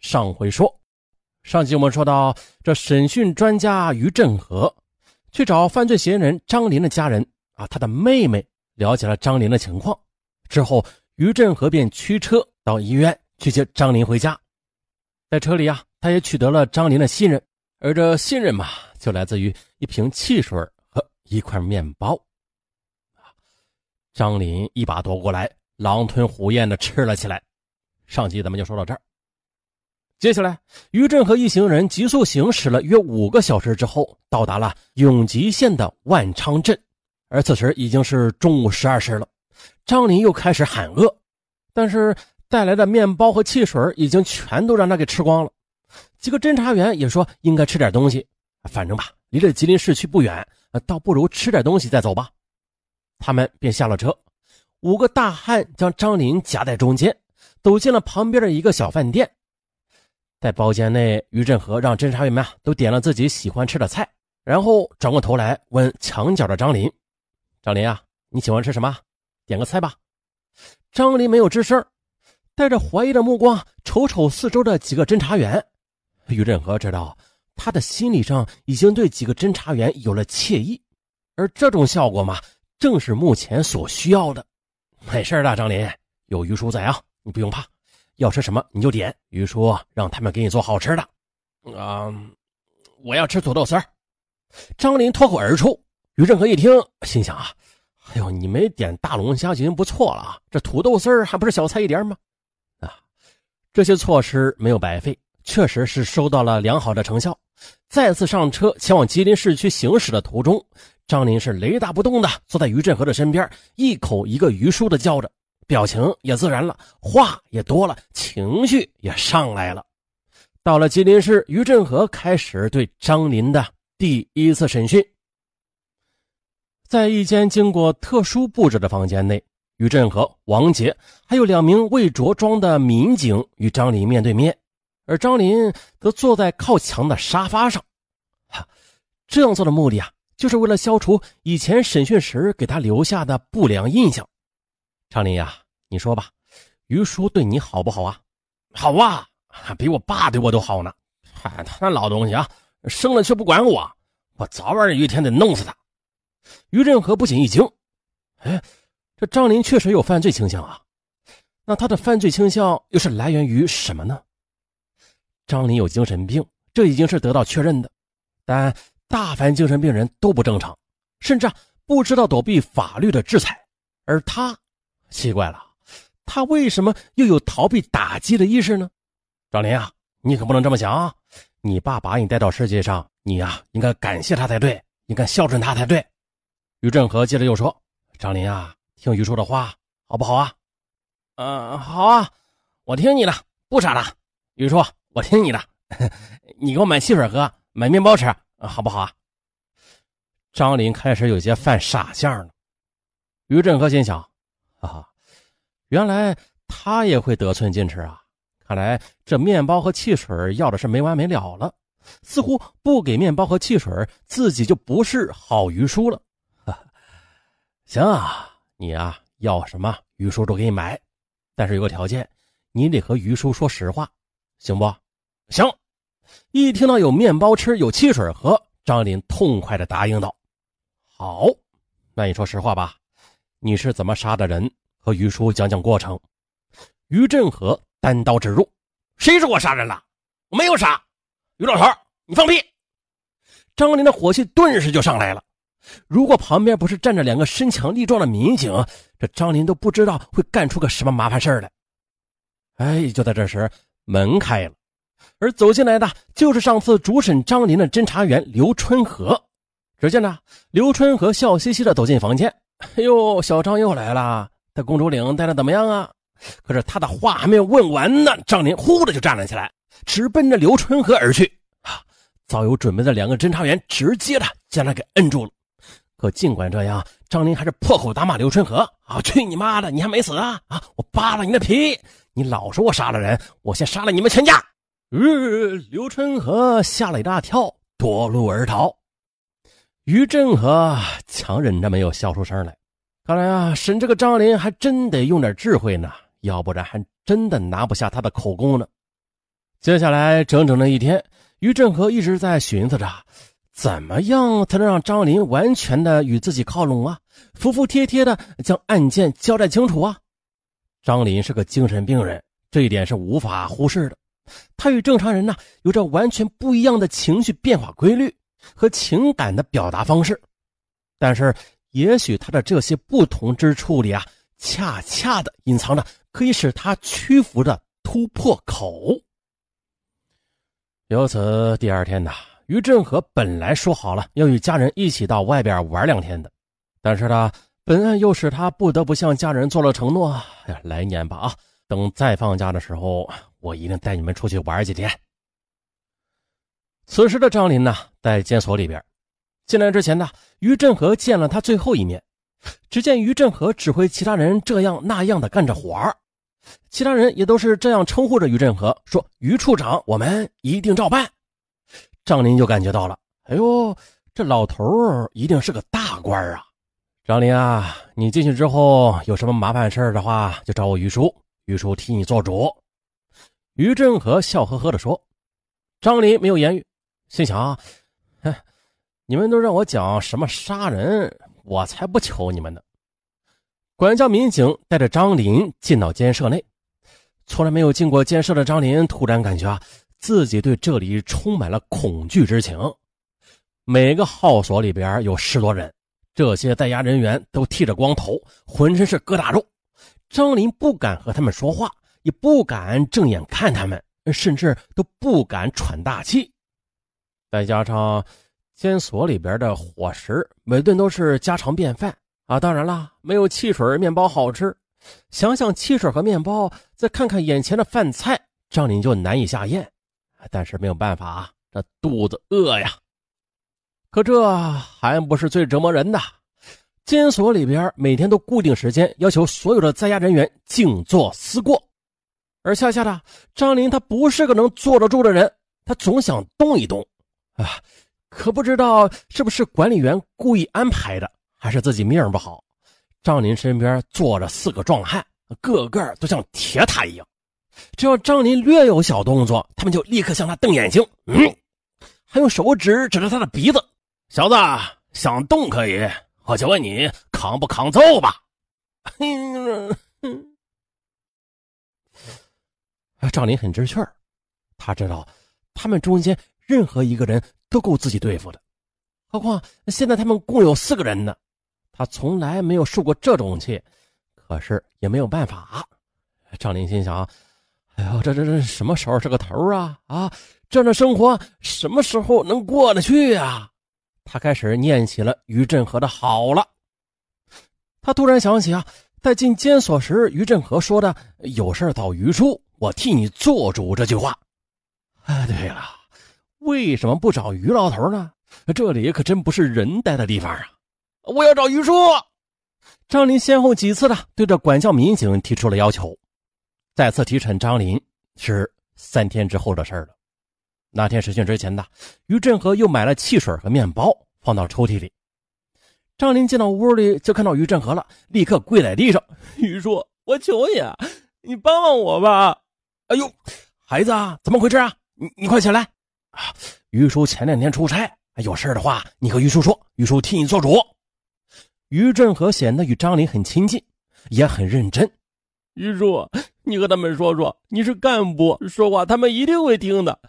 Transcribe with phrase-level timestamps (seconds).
[0.00, 0.72] 上回说，
[1.42, 4.74] 上集我们说到，这审讯专家于振和
[5.30, 9.98] 去找犯罪嫌疑人张林的家人啊，他的妹妹了解了张林的情况
[10.48, 10.84] 之后，
[11.16, 14.38] 于振和便驱车到医院去接张林回家。
[15.30, 17.42] 在车里啊，他也取得了张林的信任，
[17.80, 18.68] 而这信任嘛，
[18.98, 20.58] 就来自于一瓶汽水
[20.88, 22.18] 和一块面包。
[24.14, 27.42] 张林一把夺过来，狼吞虎咽的吃了起来。
[28.06, 29.00] 上集咱们就说到这儿。
[30.18, 30.58] 接下来，
[30.90, 36.76] 于振和一行人急速行驶了约五个小时之后，到达了永吉县的万昌镇。
[37.28, 39.28] 而此时已经是中午十二时了，
[39.86, 41.14] 张林又开始喊饿，
[41.72, 42.16] 但是
[42.48, 45.50] 带来的面包和汽水已经全都让他给吃光了。
[46.18, 48.26] 几个侦查员也说应该吃点东西，
[48.68, 50.44] 反正吧，离这吉林市区不远，
[50.84, 52.28] 倒不如吃点东西再走吧。
[53.20, 54.12] 他们便下了车，
[54.80, 57.16] 五个大汉将张林夹在中间，
[57.62, 59.30] 走进了旁边的一个小饭店。
[60.40, 64.08] 在包间内，于振和让侦查员们都点了自己喜欢吃的菜，
[64.44, 66.90] 然后转过头来问墙角的张林
[67.60, 68.96] ：“张林啊，你喜欢吃什么？
[69.46, 69.94] 点个菜吧。”
[70.92, 71.84] 张林没有吱声，
[72.54, 75.64] 带着怀疑的目光瞅瞅四周的几个侦查员。
[76.28, 77.16] 于振和知道
[77.56, 80.80] 他的心理上已经对几个侦查员有了惬意，
[81.34, 82.40] 而这种效果嘛，
[82.78, 84.46] 正是目前所需要的。
[85.12, 85.88] 没事的，张林，
[86.26, 87.66] 有于叔在啊，你不用怕。
[88.18, 91.76] 要吃什么你就点，于叔让他们给你做好吃的。
[91.76, 92.14] 啊，
[93.02, 93.84] 我要吃土豆丝儿。
[94.76, 95.78] 张林脱口而出。
[96.16, 96.68] 于振和一听，
[97.02, 97.46] 心想啊，
[98.12, 102.16] 哎呦，你没点大龙虾已经不错了啊，这土豆丝儿还不是小菜一碟吗？
[102.80, 102.98] 啊，
[103.72, 107.38] 这些措施没有白费，确实是收到了良好的成效。
[107.88, 110.60] 再次上车前往吉林市区行驶的途中，
[111.06, 115.30] 张林是雷打不动的坐在于振和的身边，一口一个于叔的叫着。
[115.68, 119.84] 表情也自然了，话也多了，情绪也上来了。
[120.64, 123.64] 到了吉林市，于振和开始对张林的
[123.98, 125.04] 第一次审讯。
[126.88, 129.44] 在一间经过特殊布置的房间内，
[129.76, 130.96] 于振和、王杰
[131.26, 134.56] 还有两名未着装的民警与张林面对面，
[135.04, 137.84] 而张林则坐在靠墙的沙发上。
[138.48, 138.66] 哈，
[139.26, 144.26] 这样做的目的啊，就是为了消除以前审讯时给他留下的不良印象。
[145.10, 145.54] 张林呀，
[145.88, 146.28] 你说吧，
[146.88, 148.20] 于叔对你好不好啊？
[148.74, 149.26] 好啊，
[149.78, 150.92] 比我爸对我都好呢。
[151.32, 152.46] 嗨，他那老东西啊，
[152.84, 153.90] 生了却不管我，
[154.34, 155.74] 我早晚有一天得弄死他。
[156.70, 157.66] 于振和不仅一惊，
[158.36, 158.62] 哎，
[159.16, 160.80] 这张林确实有犯罪倾向啊。
[161.64, 164.22] 那他的犯罪倾向又是来源于什么呢？
[165.46, 167.90] 张林有精神病，这已经是得到确认的，
[168.44, 168.76] 但
[169.08, 170.78] 大凡精神病人都不正常，
[171.20, 171.54] 甚至啊
[171.86, 173.58] 不知道躲避法律的制裁，
[174.04, 174.54] 而他。
[175.10, 175.62] 奇怪了，
[176.26, 178.88] 他为什么又有逃避打击的意识呢？
[179.50, 181.14] 张林啊，你可不能这么想啊！
[181.60, 186.04] 你爸把你带到世界上，你呀应该感谢他才对，应该孝顺他才对。
[186.80, 187.82] 于振和接着又说
[188.18, 189.74] ：“张林啊，听于叔的话，
[190.06, 190.52] 好不好啊
[191.36, 192.30] ？”“嗯，好啊，
[192.84, 193.32] 我听你的，
[193.68, 194.14] 不傻了。
[194.54, 195.60] ”“于叔，我听你的，
[196.60, 199.12] 你给我买汽水喝，买面包吃，好不好啊？”
[200.52, 202.50] 张林开始有些犯傻相了。
[203.46, 204.28] 于振和心想。
[204.78, 205.08] 啊，
[205.88, 208.22] 原来他也会得寸进尺啊！
[208.66, 211.74] 看来这面包和汽水要的是没完没了了。
[212.22, 213.92] 似乎不给面包和汽水，
[214.26, 216.20] 自己就不是好鱼叔了。
[216.64, 216.78] 哈
[217.84, 220.98] 行啊，你啊要什么鱼叔都给你买，
[221.54, 222.28] 但是有个条件，
[222.72, 224.10] 你得和鱼叔说实话，
[224.58, 224.94] 行不？
[225.48, 225.64] 行。
[226.50, 230.34] 一听到有面包吃，有汽水喝，张林痛快的答应道
[231.08, 231.46] ：“好，
[232.14, 232.96] 那你说实话吧。”
[233.60, 234.70] 你是怎么杀的人？
[235.00, 236.18] 和于叔讲讲过程。
[237.06, 238.68] 于振和单刀直入
[239.16, 240.02] ：“谁说我杀人了？
[240.50, 241.02] 我没有杀。”
[241.56, 241.86] 于老头，
[242.26, 242.62] 你放屁！
[243.74, 245.42] 张林的火气顿时就上来了。
[246.06, 248.70] 如果旁边不是站着两个身强力壮的民警，
[249.18, 251.70] 这张林都不知道会干出个什么麻烦事来。
[252.76, 253.70] 哎，就在这时，
[254.04, 254.74] 门开了，
[255.38, 259.42] 而走进来的就是上次主审张林的侦查员刘春和。
[259.98, 260.38] 只见呢，
[260.70, 262.54] 刘春和笑嘻嘻的走进房间。
[262.96, 264.48] 哎呦，小张又来了！
[264.74, 266.10] 在公主岭待的怎么样啊？
[266.62, 269.70] 可是他的话还没有问完呢，张林呼的就站了起来，
[270.06, 271.44] 直奔着刘春和而去。
[271.82, 272.00] 啊！
[272.46, 275.50] 早有准备的两个侦查员直接的将他给摁住了。
[276.16, 279.90] 可尽管这样，张林还是破口大骂刘春和：“啊，去你妈的！
[279.90, 280.60] 你还没死啊？
[280.68, 280.82] 啊！
[280.96, 281.98] 我扒了你的皮！
[282.32, 284.54] 你老说我杀了人，我先杀了你们全家！”
[285.10, 285.18] 呃，
[285.90, 288.94] 刘春和吓了一大跳，夺路而逃。
[290.08, 290.96] 于振和
[291.26, 292.74] 强忍着没有笑出声来，
[293.26, 296.10] 看来啊，审这个张林还真得用点智慧呢，
[296.40, 298.86] 要不然还真的拿不下他的口供呢。
[299.82, 301.22] 接下来整整的一天，
[301.58, 303.06] 于振和一直在寻思着，
[303.74, 307.18] 怎么样才能让张林完全的与自己靠拢啊，
[307.52, 310.16] 服服帖帖的将案件交代清楚啊。
[311.02, 314.16] 张林是个精神病人，这一点是无法忽视的。
[314.74, 318.34] 他与正常人呢有着完全不一样的情绪变化规律
[318.74, 320.40] 和情感的表达方式，
[321.18, 321.54] 但是
[321.90, 324.24] 也许他的这些不同之处里啊，
[324.58, 329.18] 恰恰的隐藏着可以使他屈服的突破口。
[331.08, 332.30] 由此，第二天呢，
[332.66, 336.50] 于振和本来说好了要与家人一起到外边玩两天的，
[337.00, 337.50] 但是呢，
[337.84, 340.32] 本案又使他不得不向家人做了承诺：
[340.66, 341.54] 哎呀，来年吧啊，
[341.86, 343.26] 等再放假的时候，
[343.60, 345.10] 我一定带你们出去玩几天。
[347.10, 349.02] 此时的张林呢，在监所里边，
[349.66, 350.28] 进来之前呢，
[350.58, 352.22] 于振和见了他最后一面。
[352.90, 356.14] 只见于振和指挥其他人这样那样的干着活儿。
[356.90, 361.26] 其他人也都是这样称呼着于振和，说：“于处长，我们一定照办。”
[362.26, 363.96] 张林就感觉到了，哎呦，
[364.34, 366.62] 这老头儿一定是个大官啊！
[367.24, 371.34] 张林啊，你进去之后有什么麻烦事儿的话，就找我于叔，
[371.64, 372.70] 于叔替你做主。
[373.74, 375.18] 于振和笑呵呵地说。
[376.00, 376.86] 张林没有言语，
[377.28, 377.78] 心想
[378.42, 378.54] ：“哼，
[379.26, 381.34] 你们都让我讲什么杀人，
[381.64, 382.80] 我才不求你们呢。”
[383.96, 386.64] 管教民警带着张林进到监舍内，
[387.46, 389.82] 从来没有进过监舍的张林突然感觉啊，
[390.20, 392.78] 自己对这里充满了恐惧之情。
[393.84, 395.92] 每个号所里边有十多人，
[396.34, 399.66] 这些在押人员都剃着光头，浑身是疙瘩肉。
[400.28, 401.90] 张林不敢和他们说话，
[402.22, 404.02] 也不敢正眼看他们，
[404.32, 406.52] 甚至都不敢喘大气。
[407.50, 408.24] 再加上
[408.74, 412.16] 监所里边的伙食，每顿都是家常便饭。
[412.46, 414.74] 啊，当然了，没有汽水、面包好吃。
[415.30, 418.40] 想想汽水和面包，再看看眼前的饭菜，
[418.70, 419.86] 张林就难以下咽。
[420.50, 422.90] 但是没有办法啊，这肚子饿呀。
[424.10, 426.18] 可这还不是最折磨人的。
[427.04, 431.82] 监所里边每天都固定时间要求所有的在押人员静坐思过，
[432.62, 433.20] 而恰恰的
[433.54, 435.50] 张林他不是个能坐得住的人，
[435.84, 437.06] 他总想动一动。
[437.58, 437.78] 啊，
[438.30, 441.30] 可不知道是不是管理员故意安排的。
[441.60, 442.62] 还是自己命不好。
[443.24, 445.26] 张林身边坐着四个壮汉，
[445.60, 447.26] 个个都像铁塔一样。
[447.96, 451.52] 只要张林略有小动作，他们就立刻向他瞪眼睛，嗯，
[452.24, 453.84] 还用手指指着他的鼻子
[454.30, 454.54] ：“小子，
[455.12, 456.08] 想动可以，
[456.44, 458.36] 我就问你扛不扛揍吧。
[463.32, 464.14] ”张林很知趣儿，
[464.76, 465.26] 他知道
[465.74, 466.38] 他们中间
[466.68, 468.60] 任何一个人都够自己对付的，
[469.26, 471.34] 何况现在他们共有四个人呢。
[471.90, 473.82] 他从来没有受过这种气，
[474.34, 475.82] 可是也没有办法。
[476.58, 477.26] 张林心想
[477.96, 479.98] ：“哎呦，这这这什么时候是个头啊？
[480.06, 480.30] 啊，
[480.68, 483.70] 这样的生活什么时候能过得去呀？”
[484.24, 486.68] 他开始念起了于振和的好了。
[488.02, 488.84] 他突然想起啊，
[489.22, 491.16] 在进监所时，于振和说的
[491.56, 494.38] “有事找于叔，我替你做主”这句话。
[495.24, 495.82] 哎，对了，
[496.68, 498.30] 为什么不找于老头呢？
[498.74, 500.68] 这里可真不是人待的地方啊！
[501.22, 501.92] 我要找于叔。
[503.08, 506.14] 张林先后几次的对着管教民警提出了要求。
[506.94, 507.98] 再次提审张林
[508.36, 510.08] 是三天之后的事了。
[510.90, 511.82] 那天实训之前的
[512.26, 515.10] 于振和又买了汽水和面包放到抽屉里。
[516.18, 519.22] 张林进到屋里就看到于振和了，立刻跪在地上
[519.56, 520.82] ：“于叔，我求你，
[521.40, 522.58] 你帮帮我吧
[523.08, 523.32] ！”“哎呦，
[523.86, 524.92] 孩子啊，怎么回事啊？
[525.14, 525.88] 你你快起来
[526.30, 526.54] ！”“啊，
[526.90, 530.76] 于叔前两天出差，有事的话你和于叔说，于叔替你做主。”
[531.88, 533.82] 于振和显得与张林很亲近，
[534.28, 535.10] 也很认真。
[535.74, 536.28] 于叔，
[536.64, 540.20] 你和他们说说，你是干部，说话他们一定会听的。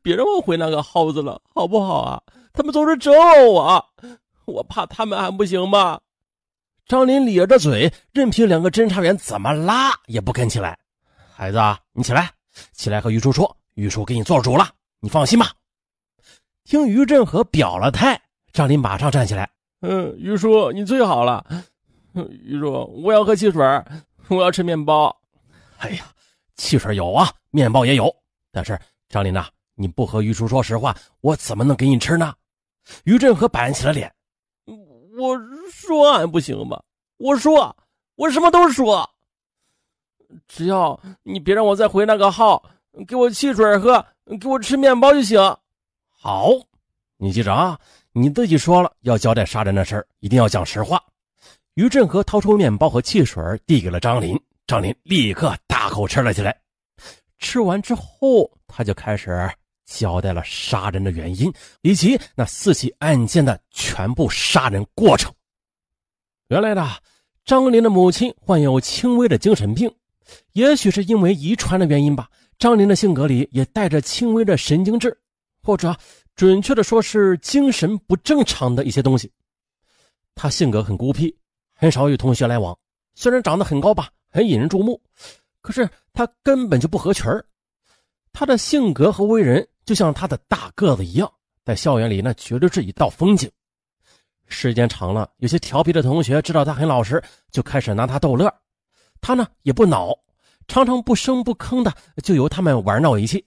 [0.00, 2.22] 别让我回那个耗子了，好不好啊？
[2.52, 3.86] 他们总是折磨我，
[4.46, 6.00] 我怕他们还不行吗？
[6.86, 10.78] 张林咧着嘴，任凭两个侦查员怎么拉也不肯起来。
[11.34, 11.58] 孩子，
[11.92, 12.32] 你起来，
[12.72, 15.52] 起来和于叔说，于叔给你做主了，你放心吧。
[16.64, 18.20] 听于振和表了态，
[18.52, 19.48] 张林马上站起来。
[19.80, 21.44] 嗯，于叔，你最好了。
[22.42, 23.62] 于叔，我要喝汽水，
[24.28, 25.14] 我要吃面包。
[25.78, 26.06] 哎呀，
[26.56, 28.14] 汽水有啊，面包也有。
[28.50, 32.34] 但是张林呐，你不和于叔说实话，我怎么能给你吃呢？
[33.04, 34.12] 于振和板起了脸。
[35.18, 35.38] 我
[35.70, 36.82] 说俺不行吧？
[37.18, 37.76] 我说，
[38.16, 39.08] 我什么都说。
[40.48, 42.62] 只要你别让我再回那个号，
[43.06, 44.04] 给我汽水喝，
[44.40, 45.38] 给我吃面包就行。
[46.10, 46.50] 好，
[47.16, 47.78] 你记着啊。
[48.12, 51.02] 你自己说了要交代杀人的事儿，一定要讲实话。
[51.74, 56.58] 于振和掏出面包和汽水递给了张林，张林立刻大口吃了起来。
[57.38, 59.46] 吃完之后，他就开始
[59.84, 61.52] 交代了杀人的原因
[61.82, 65.30] 以及那四起案件的全部杀人过程。
[66.48, 66.90] 原来呢，
[67.44, 69.94] 张林的母亲患有轻微的精神病，
[70.54, 72.30] 也许是因为遗传的原因吧。
[72.58, 75.16] 张林的性格里也带着轻微的神经质，
[75.62, 75.94] 或者
[76.34, 79.30] 准确的说是精神不正常的一些东西。
[80.34, 81.36] 他性格很孤僻，
[81.74, 82.76] 很少与同学来往。
[83.14, 85.00] 虽然长得很高吧，很引人注目，
[85.60, 87.44] 可是他根本就不合群儿。
[88.32, 91.30] 他的性格和为人就像他的大个子一样，
[91.64, 93.50] 在校园里那绝对是一道风景。
[94.46, 98.52] 时间长了，有些调皮的同学知道他很老实，就开始拿他逗乐。
[99.20, 100.12] 他呢也不恼，
[100.68, 103.46] 常常不声不吭的就由他们玩闹一气。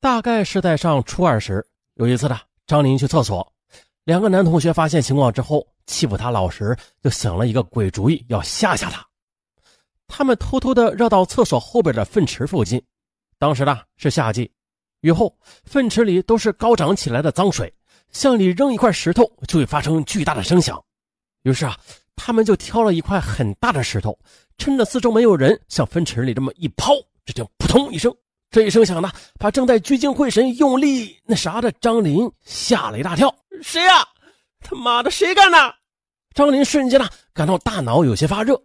[0.00, 3.52] 大概是在上初二时，有一次呢，张林去厕所，
[4.04, 9.06] 两个男同学发现情况之后，欺负他老实，就想了一个鬼主意，要吓吓他。
[10.08, 12.82] 他们偷偷的绕到厕所后边的粪池附近。
[13.38, 14.50] 当时呢是夏季，
[15.02, 17.72] 雨后粪池里都是高涨起来的脏水，
[18.10, 20.82] 向里扔一块石头就会发生巨大的声响。
[21.42, 21.78] 于是啊，
[22.22, 24.16] 他们就挑了一块很大的石头，
[24.58, 26.92] 趁着四周没有人，向粪池里这么一抛，
[27.24, 28.14] 这就扑通一声，
[28.50, 33.34] 这一声响呢，把正在聚精会神用力那啥的张林吓了一大跳。
[33.62, 34.06] 谁呀？
[34.60, 35.74] 他妈的，谁干的？
[36.34, 38.60] 张林瞬间呢感到大脑有些发热，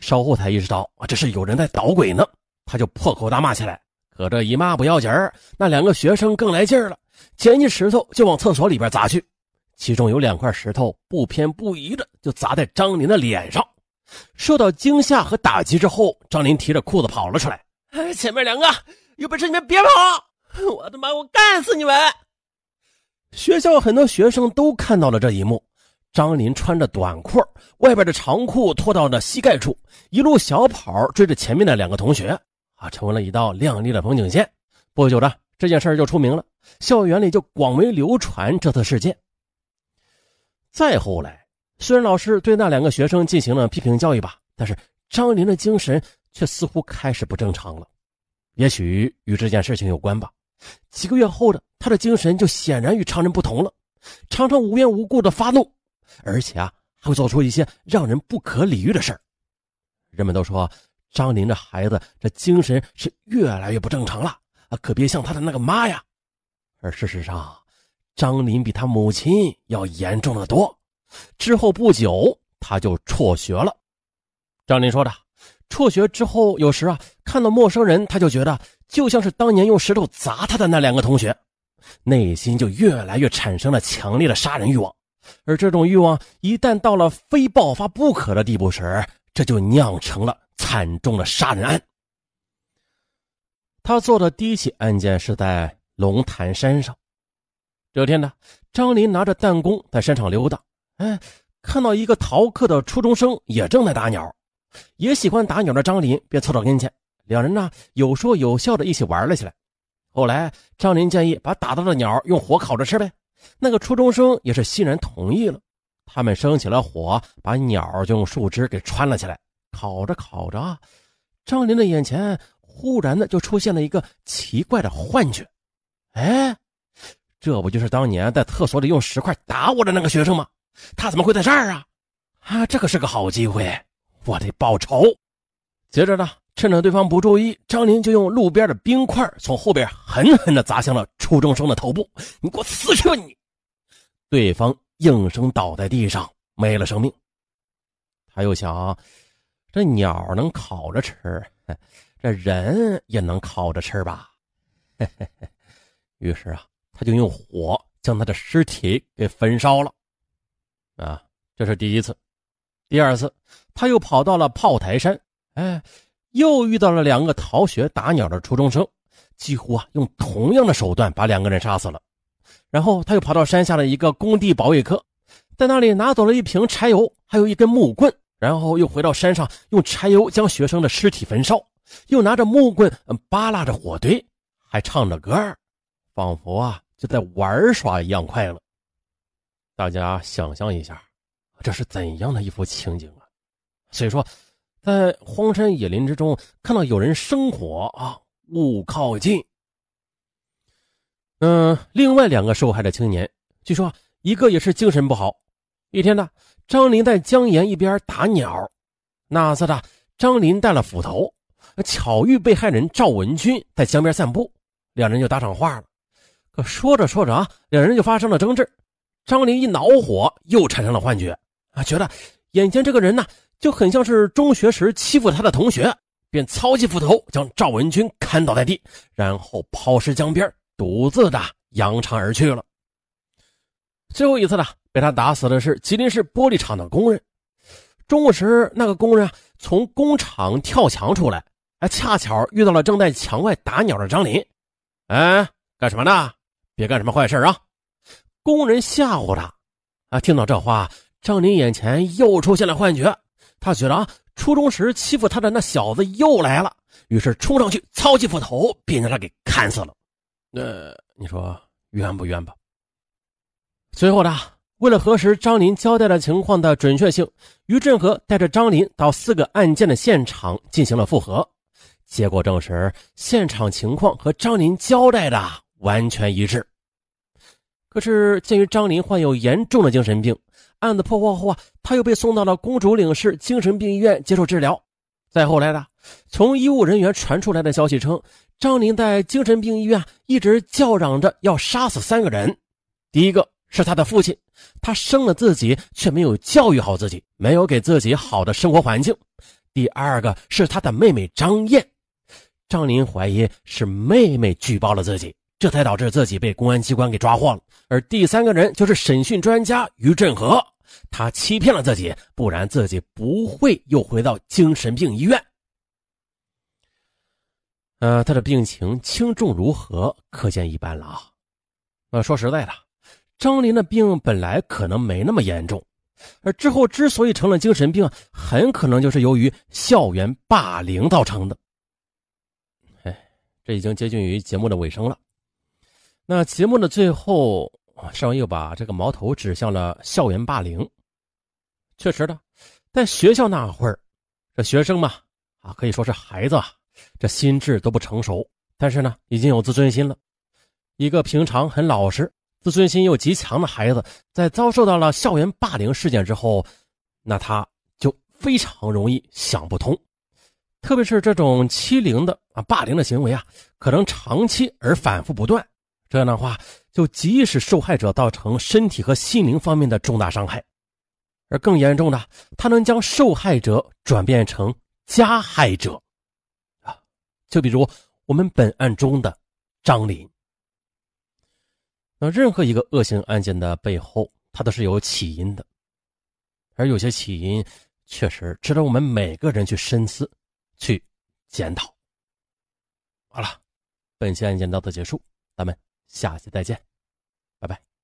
[0.00, 2.26] 稍后才意识到啊，这是有人在捣鬼呢，
[2.64, 3.80] 他就破口大骂起来。
[4.16, 6.98] 可这一骂不要紧儿，那两个学生更来劲儿了，
[7.36, 9.24] 捡起石头就往厕所里边砸去。
[9.76, 13.64] 其中有两块石头不偏不倚的就砸在张林的脸上。
[14.36, 17.62] 受到惊吓和打击之后，张林提着裤子跑了出来。
[17.90, 18.66] 哎，前面两个
[19.16, 19.88] 有本事你们别跑！
[20.76, 21.94] 我他妈我干死你们！
[23.32, 25.62] 学校很多学生都看到了这一幕。
[26.12, 27.42] 张林穿着短裤，
[27.78, 29.76] 外边的长裤拖到了膝盖处，
[30.08, 32.38] 一路小跑追着前面的两个同学。
[32.76, 34.48] 啊，成为了一道亮丽的风景线。
[34.94, 36.42] 不久的，这件事就出名了，
[36.80, 39.14] 校园里就广为流传这次事件。
[40.76, 41.46] 再后来，
[41.78, 44.76] 虽然老师对那两个学生进行了批评教育吧，但是
[45.08, 46.02] 张林的精神
[46.32, 47.88] 却似乎开始不正常了。
[48.56, 50.30] 也许与这件事情有关吧。
[50.90, 53.72] 几个月后的他的精神就显然与常人不同了，
[54.28, 55.66] 常常无缘无故的发怒，
[56.22, 59.20] 而且啊，还会做出一些让人不可理喻的事儿。
[60.10, 60.70] 人们都说。
[61.10, 64.76] 张林这孩子，这精神是越来越不正常了啊！
[64.82, 66.02] 可别像他的那个妈呀。
[66.82, 67.56] 而事实上，
[68.16, 70.76] 张林比他母亲要严重的多。
[71.38, 73.76] 之后不久，他就辍学了。
[74.66, 75.12] 张林说的，
[75.68, 78.58] 辍学之后，有时啊看到陌生人，他就觉得
[78.88, 81.36] 就像是当年用石头砸他的那两个同学，
[82.02, 84.92] 内心就越来越产生了强烈的杀人欲望。
[85.44, 90.36] 而这种欲望一旦到了非爆发不可的地步时，这就酿成了。
[90.58, 91.80] 惨重的杀人案。
[93.82, 96.96] 他做的第一起案件是在龙潭山上。
[97.96, 98.30] 这天呢，
[98.74, 100.60] 张林拿着弹弓在山上溜达，
[100.98, 101.18] 哎，
[101.62, 104.30] 看到一个逃课的初中生也正在打鸟，
[104.96, 106.92] 也喜欢打鸟的张林便凑到跟前，
[107.24, 109.54] 两人呢有说有笑的一起玩了起来。
[110.12, 113.10] 后来张林建议把打到的鸟用火烤着吃呗，
[113.58, 115.58] 那个初中生也是欣然同意了。
[116.04, 119.38] 他们生起了火，把鸟就用树枝给穿了起来。
[119.72, 120.78] 烤着烤着，
[121.46, 125.48] 张林的眼前忽然的就出现了一个奇怪的幻觉。
[126.12, 126.54] 哎，
[127.46, 130.48] 这不就是当年在厕所里用石块打我的那个学生吗？
[130.96, 131.86] 他怎么会在这儿啊？
[132.40, 133.72] 啊，这可是个好机会，
[134.24, 135.04] 我得报仇。
[135.88, 142.10] 接着呢，趁着对方不注意，张林就用路边的冰块从后边狠狠的砸向了初中生的头部。
[142.40, 143.36] 你给我死去吧你！
[144.28, 147.12] 对方应声倒在地上，没了生命。
[148.34, 148.98] 他又想。
[149.70, 151.40] 这鸟能烤着吃，
[152.20, 154.30] 这人也能烤着吃吧？
[156.18, 156.64] 于是啊，
[156.96, 159.92] 他就用火将他的尸体给焚烧了。
[160.96, 161.22] 啊，
[161.54, 162.16] 这是第一次。
[162.88, 163.32] 第二次，
[163.74, 165.20] 他又跑到了炮台山，
[165.54, 165.82] 哎，
[166.30, 168.86] 又遇到了两个逃学打鸟的初中生，
[169.36, 172.00] 几乎啊用同样的手段把两个人杀死了。
[172.70, 175.04] 然后他又跑到山下的一个工地保卫科，
[175.56, 178.12] 在那里拿走了一瓶柴油，还有一根木棍。
[178.38, 181.58] 然后又回到山上，用柴油将学生的尸体焚烧，
[182.08, 182.92] 又拿着木棍
[183.30, 184.24] 扒拉着火堆，
[184.68, 185.34] 还唱着歌
[186.14, 188.60] 仿佛啊就在玩耍一样快乐。
[189.74, 191.02] 大家想象一下，
[191.60, 193.26] 这是怎样的一幅情景啊！
[193.90, 194.26] 所以说，
[194.82, 199.44] 在荒山野林之中看到有人生火啊，勿靠近。
[201.40, 203.30] 嗯，另外两个受害的青年，
[203.64, 205.36] 据说一个也是精神不好。
[205.90, 206.28] 一天呢。
[206.68, 208.68] 张林在江沿一边打鸟，
[209.28, 209.80] 那次的
[210.18, 211.32] 张林带了斧头，
[211.84, 214.52] 巧遇被害人赵文军在江边散步，
[214.94, 215.84] 两人就搭上话了。
[216.64, 218.68] 说着说着啊，两人就发生了争执。
[219.24, 221.36] 张林一恼火，又产生了幻觉
[221.72, 222.08] 啊，觉得
[222.52, 223.24] 眼前这个人呢
[223.58, 225.92] 就很像是中学时欺负他的同学，
[226.30, 228.80] 便操起斧头将赵文军砍倒在地，
[229.14, 232.64] 然后抛尸江边，独自的扬长而去了。
[234.14, 237.20] 最后一次呢，被他打死的是吉林市玻璃厂的工人。
[238.06, 241.44] 中午时，那个工人从工厂跳墙出来，
[241.80, 244.40] 哎，恰巧遇到了正在墙外打鸟的张林。
[245.08, 245.46] 哎，
[245.78, 246.32] 干什么呢？
[246.76, 247.56] 别干什么坏事啊！
[248.42, 249.52] 工人吓唬他。
[250.10, 250.88] 啊，听到这话，
[251.22, 253.12] 张林眼前又出现了幻觉。
[253.58, 254.06] 他觉得啊，
[254.36, 256.70] 初中时欺负他的那小子又来了，
[257.08, 259.94] 于是冲上去操起斧头，便将他给砍死了。
[260.52, 261.58] 呃，你说
[261.92, 262.54] 冤不冤吧？
[263.92, 264.36] 随后呢？
[264.76, 267.26] 为了核实张林交代的情况的准确性，
[267.64, 271.48] 于振和带着张林到四个案件的现场进行了复核，
[272.04, 275.42] 结果证实现场情况和张林交代的
[275.78, 276.66] 完全一致。
[277.88, 280.36] 可是，鉴于张林患有严重的精神病，
[280.80, 284.80] 案子破获后啊，他又被送到了公主岭市精神病医院接受治疗。
[285.30, 285.86] 再后来的，
[286.28, 288.20] 从医务人员传出来的消息称，
[288.58, 292.56] 张林在精神病医院一直叫嚷着要杀死三个人，
[293.12, 293.48] 第一个。
[293.68, 294.34] 是他的父亲，
[294.80, 299.14] 他生了自己，却没有教育好自己，没有给自己好的生活环境。
[299.74, 301.84] 第二个是他的妹妹张燕，
[302.68, 307.60] 张林怀疑是妹妹举报了自己，这才导致自己被公安机关给抓获了。
[307.88, 310.62] 而第三个人就是审讯专家于振和，
[311.10, 315.42] 他欺骗了自己，不然自己不会又回到精神病医院。
[318.00, 321.22] 呃，他的病情轻重如何，可见一斑了啊。
[322.10, 322.72] 呃，说实在的。
[323.38, 325.82] 张林的病本来可能没那么严重，
[326.42, 331.56] 而之后之所以成了精神病，很可能就是由于校园霸凌造成的。
[333.02, 333.18] 哎，
[333.64, 335.18] 这已经接近于节目的尾声了。
[336.28, 337.72] 那节目的最后，
[338.12, 340.84] 尚文又把这个矛头指向了校园霸凌。
[341.98, 342.36] 确实的，
[342.92, 343.96] 在学校那会儿，
[344.52, 345.12] 这学生嘛，
[345.60, 346.66] 啊，可以说是孩子，啊
[347.20, 348.44] 这心智都不成熟，
[348.76, 350.16] 但是呢，已经有自尊心了。
[350.96, 352.30] 一个平常很老实。
[352.60, 356.66] 自尊心又极强的孩子，在遭受到了校园霸凌事件之后，
[357.22, 357.64] 那他
[358.00, 359.96] 就非常容易想不通。
[360.82, 363.44] 特别是这种欺凌的啊霸凌的行为啊，
[363.78, 365.64] 可能长期而反复不断，
[366.08, 366.58] 这样的话
[366.92, 370.64] 就极易使受害者造成身体和心灵方面的重大伤害。
[371.48, 374.74] 而更严重的，他能将受害者转变成
[375.06, 376.02] 加害者
[376.80, 376.98] 啊，
[377.48, 377.88] 就比如
[378.24, 379.38] 我们本案中的
[379.84, 380.28] 张林。
[382.18, 385.64] 那任何一个恶性案件的背后，它都是有起因的，
[386.74, 387.64] 而有些起因
[388.06, 390.28] 确实值得我们每个人去深思、
[390.78, 391.00] 去
[391.48, 391.94] 检讨。
[393.28, 393.60] 好了，
[394.18, 395.22] 本期案件到此结束，
[395.54, 396.80] 咱们下期再见。
[397.58, 397.95] 拜拜。